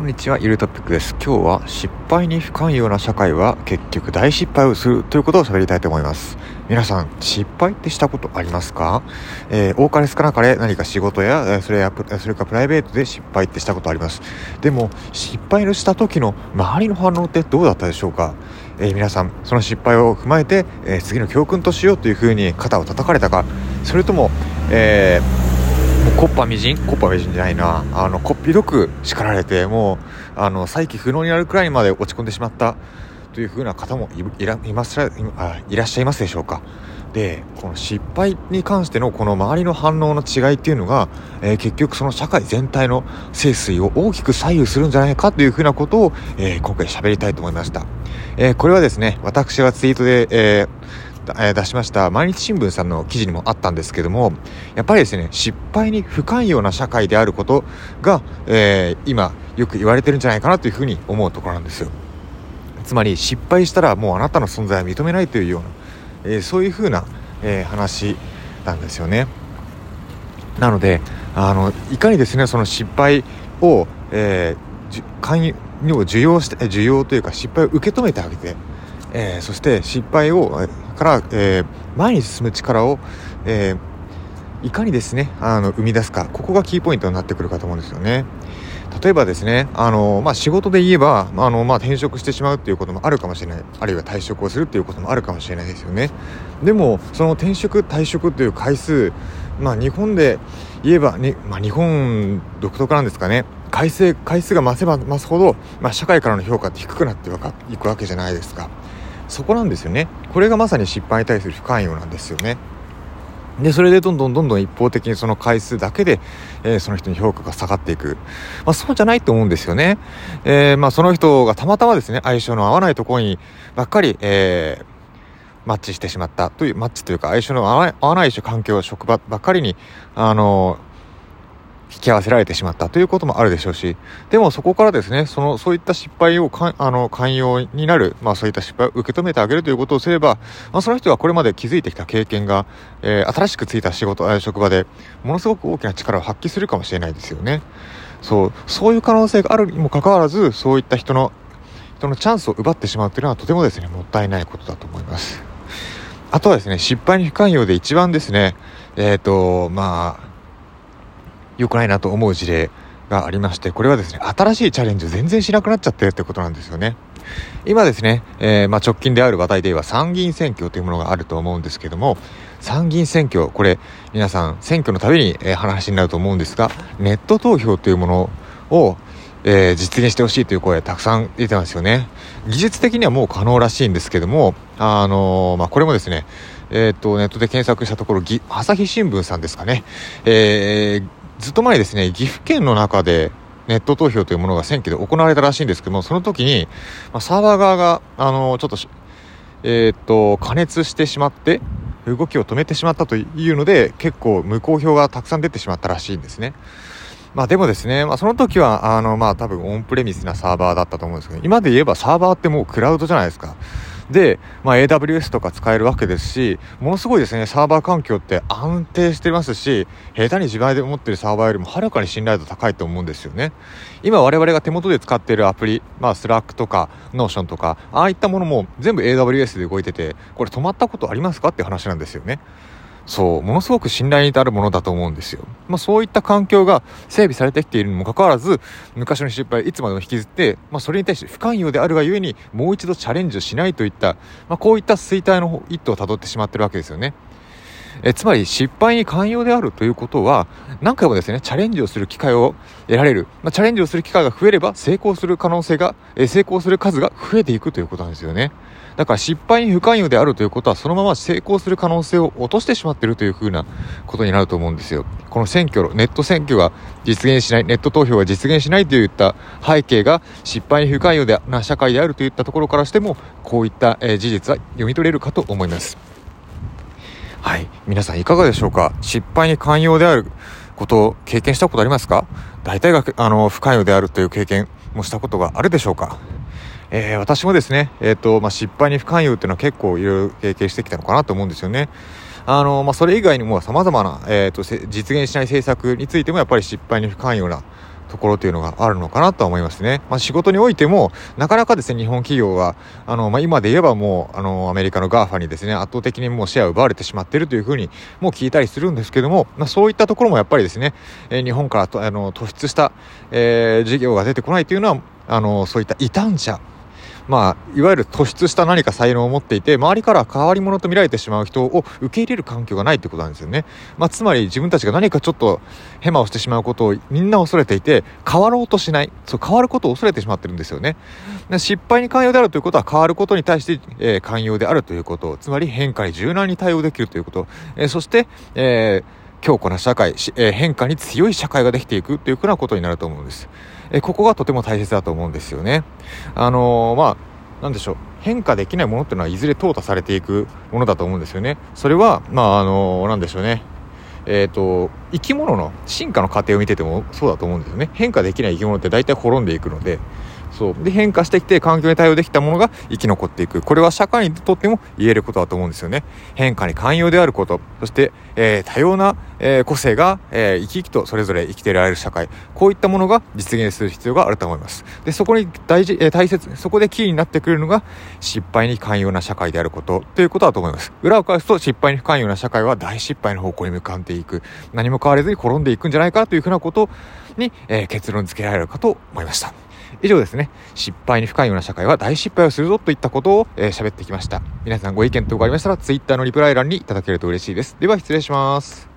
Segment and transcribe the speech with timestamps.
[0.00, 1.14] こんにちは、ゆるトピックです。
[1.22, 6.38] 今日は失敗に不寛容な社会は結局大失敗をするということを喋りたいと思います。
[6.70, 9.02] 皆さん、失敗ってしたことありますか？
[9.50, 14.22] えー、多かれ少なかれ何か仕事や、それや、それかプライベートで失敗ってしたことあります。
[14.62, 18.32] でも、失敗のした時の周りの反応ってどうだったでしょうか？
[18.78, 23.44] えー、皆さん、その失敗を踏まえて、えー、次の教訓としようというふうに肩を叩かれたか、
[23.84, 24.30] それとも、
[24.70, 25.39] えー
[26.18, 26.78] コッパみじん？
[26.78, 27.84] コッパみじんじゃないな。
[27.94, 29.98] あのこっぴどく叱られても
[30.36, 32.76] うあの再起不能になるくらいまで落ち込んでしまった。
[33.32, 35.00] というふうな方もいらいます
[35.68, 36.60] いらっしゃいますでしょうか。
[37.12, 41.08] でこの失敗に関してのこの周りの反応の違いっていうのが、
[41.40, 47.84] えー、結局その社会全体の盛衰を大きく左右するんじゃないかというふうなことを、えー、今回喋りたいと思いました、
[48.36, 50.68] えー、これはですね私がツイートで、えー
[51.38, 54.32] え出しました毎日新聞さんの記事にもあったんですけども
[54.74, 57.64] やっぱりですね失敗に不寛容な社会であること
[58.02, 61.90] が、えー、今よく言われてるんじゃないかなというふうに思うところなんですよ。
[62.84, 65.58] つまり失敗したらもうあなたの存在は認めないというよ
[66.24, 67.04] うな、えー、そういうふうな、
[67.42, 68.16] え、話
[68.64, 69.26] なんですよね。
[70.58, 71.00] なので
[71.36, 73.24] あのいかにですねその失敗
[73.60, 75.54] を、えー、寛
[75.84, 78.56] 容を受容して受容というか失敗を受け止めてあげて
[79.12, 80.68] えー、そして失敗を
[81.00, 81.64] から、えー、
[81.96, 82.98] 前に進む力を、
[83.46, 88.26] えー、いかにですねあの生み出すかここがキーポイントになってくるかと思うんですよね。
[89.02, 93.64] 例えばですね、あのまあ、仕事で言えば、あのまあ、転職してしまうっていうこともあるかもしれない。
[93.78, 96.10] あるいは退職をするっていうこともあるかもしれないですよね。
[96.62, 99.12] でもその転職退職という回数、
[99.60, 100.38] まあ、日本で
[100.82, 103.44] 言えば、ねまあ、日本独特なんですかね。
[103.70, 107.30] 回数回数が増せば増すほど、まあ、社会からの評価って低くなって
[107.72, 108.68] いくわけじゃないですか。
[109.30, 110.08] そこなんですよね。
[110.32, 112.58] これがまさに失敗に対する不寛容なんですよね。
[113.62, 116.18] でそれでどんどんどんどん一方的にその回数だけで、
[116.64, 118.16] えー、その人に評価が下がっていく、
[118.64, 119.98] まあ、そうじゃないと思うんですよね、
[120.44, 123.38] えー、まあ、その人がたまたまですね相性の合わないところに
[123.76, 124.84] ばっかり、えー、
[125.66, 129.76] マッチしてしまったというマッチというか相性の合わない環境職場ばっかりに
[130.14, 130.78] あの
[131.92, 133.96] 引き合わせられてしまったということもあるでしょうし、
[134.30, 140.38] でもそこからですね、その、そういった失敗をかあの、寛容になる、まあそういった失敗を受け止めてあげるということをすれば、
[140.72, 142.66] まあその人はこれまで築いてきた経験が、
[143.02, 144.86] えー、新しくついた仕事、職場で、
[145.24, 147.62] ものすごく大きな力を発揮するかもしれないですよね。
[148.22, 151.32] そう、そういう可能性があるにもかかわらず、そういった人の、
[151.98, 155.42] 人のチャンスを奪ってしまうというのはとてもですね、もったいないことだと思います。
[156.32, 158.54] あとはですね、失敗に不寛容で一番ですね、
[158.96, 160.29] えっ、ー、と、まあ、
[161.60, 162.70] 良くないなと思う事例
[163.10, 166.96] がありまして、これはですね、新しいチャレンジを全然しなくなっちゃってるってことなんですよね。
[167.66, 172.16] 今ですね、えー、まあ、直近である話題で言えば参議院選挙というものがあると思うんですけども、
[172.60, 173.78] 参議院選挙、これ、
[174.14, 178.30] 皆さん、選挙のたびに、えー、話になると思うんですが、ネット投票というもの
[178.70, 178.96] を、
[179.44, 182.08] えー、実現してほしいという声たくさん出てますよね。
[182.48, 186.24] 技術的にはもう可能らしいんですけども、あのー、まあ、これもですね、
[186.70, 189.82] えっ、と、ネットで検索したところ、朝日新聞さんですかね、
[190.24, 193.32] えー、ずっと前ですね、岐阜県の中で
[193.66, 196.68] ネット投票というものが選挙で行われたらしいんですけども、その時に、
[197.12, 198.76] まあ、サーバー側が、あの、ちょっと、
[199.62, 201.60] えー、っと、加熱してしまって、
[202.06, 206.52] 動きを止めてしまったというので、結構無効票がたくさん出てしまったらしいんですね。
[207.34, 213.54] まあでもですね、まあその時は、あの、まあ多分オンプレミスなサーバーだったと思うんですけど、今で言えばサーバーってもうクラウドじゃないですか。
[214.10, 223.52] で、まあ、AWS とか使えるわけですし、ものすごいですね、サーバー環境って安定してますし、下手に自前で持ってるサーバーよりもはるかに信頼度高いと思うんですよね。
[224.02, 231.48] 今我々が手元で使っているアプリ、まあ、Slack とか、 Notion とか、ああいったものも全部 AWS で動いてて、これ止まったことありますか？
[231.48, 232.40] って話なんですよね。
[233.06, 235.44] そう、ものすごく信頼に至るものだと思うんですよ。
[235.68, 238.60] まあそういった環境が整備されてきているにもかかわらず、
[238.94, 244.14] 昔の失敗いつまでも引きずって、まあそれに対して不寛容であるがゆえに、もう一度チャレンジをしないといった、
[244.48, 247.14] まあこういった衰退の一途を辿ってしまってるわけですよね。
[248.02, 250.46] えつまり失敗に寛容であるということは
[250.80, 252.54] 何回もですねチャレンジをする機会を
[252.86, 258.52] 得られる、まあ、チャレンジをする機会が増えれば成功する可能性が、え成功する数が増えていくということなんですよね
[259.00, 263.64] だから失敗に不寛容であるということはそのまま成功する可能性を落としてしまっているというふうな
[264.06, 265.06] ことになると思うんですよ。
[265.30, 266.70] この選挙ネット選挙が
[267.04, 269.34] 実現しないネット投票が実現しないといった
[269.66, 275.96] 背景が失敗に不寛容な社会であるといったところからしてもこういった、え事実は読み取れるかと思います。
[277.40, 277.68] はい。
[277.86, 278.92] 皆さんいかがでしょうか？
[279.00, 280.30] 失敗に寛容である
[280.76, 282.26] ことを経験したことありますか？
[282.64, 286.18] 大体が、あの、不寛容であるという経験もしたことがあるでしょうか？
[286.92, 291.88] えー、私もですね、え、ー、と、まあ、失敗に不寛容っていうのは結構いろいろ経験してきたのかなと思うんですよね。
[292.46, 297.62] あの、まあ、それ以外にも様々な、えっ、ー、と、実現しない政策についてもやっぱり失敗に不寛容な
[298.08, 300.02] ところというのがあるのかなとは思いますね。
[300.10, 302.74] まあ、仕事においても、なかなかですね、日本企業は、
[303.06, 307.88] あの、まあ、今で言えばもう、あの、アメリカの GAFA にですね、圧倒的にもうシェアを奪われてしまっているというふうに、
[308.20, 310.92] もう聞いたりするんですけども、まあ、そういったところもやっぱりですね、
[311.30, 312.90] え、日本からと、あの、突出した、
[313.30, 316.58] えー、事業が出てこないというのは、あの、そういった異端者
[317.30, 323.64] まあ、いわゆる突出した何か才能を持っていて、周りから変わり者と見られてしまう人を受け入れる環境がないってことなんですよね。
[323.98, 325.60] まあ、つまり自分たちが何かちょっと
[326.00, 329.12] ヘマをしてしまうことをみんな恐れていて、変わろうとしない。
[329.26, 330.96] そう、変わることを恐れてしまってるんですよね。
[331.56, 337.46] 失敗に寛容であるということは変わることに対して、えー、寛容であるということ、つまり変化に柔軟に対応できるということ、
[337.76, 343.48] えー、そして、えー強固な社会、え、変化に強い社会ができていくというふうなことになると思うんです。
[343.90, 345.82] え、ここがとても大切だと思うんですよね。
[346.34, 347.16] あのー、ま
[347.60, 347.96] あ、なんでしょう。
[348.20, 351.56] 変化できないものっていうのはいずれ淘汰されていくものだと思うんですよね。
[351.74, 353.62] それは、まあ、あのー、なんでしょうね。
[354.26, 357.90] えっ、と、生き物の進化の過程を見ててもそうだと思うんですよね。
[357.94, 359.98] 変化できない生き物って大体滅んでいくので、
[360.50, 360.74] そう。
[360.84, 363.62] で変化してきて環境に対応できたものが生き残っていく。
[363.62, 366.04] これは社会にとっても言えることだと思うんですよね。
[366.34, 367.60] 変化に寛容であること。
[367.80, 372.28] そして、えー、多様な、えー、個性が、えー、生き生きとそれぞれ生きていられる社会。
[372.54, 374.84] こういったものが実現する必要があると思います。
[375.04, 377.82] でそこに大事、えー、大切そこでキーになってくれるのが
[378.20, 380.02] 失敗に寛容な社会であること。
[380.14, 380.92] ということだと思います。
[381.02, 384.42] 裏を返すと失敗に不寛容な社会は大失敗の方向に向かっていく。
[384.72, 386.88] 何も変われずに転んでいくんじゃないかというふうなこと
[387.36, 389.52] に、え、結論付けられるかと思いました。
[390.02, 394.42] 以上ですね、失敗に深いような社会は大失敗をするぞといったことを喋、えー、ってきました。
[394.64, 397.76] 皆さんご意見等がありましたら、Twitter のリプライ欄にいただけると嬉しいです。
[397.80, 398.89] では失礼します。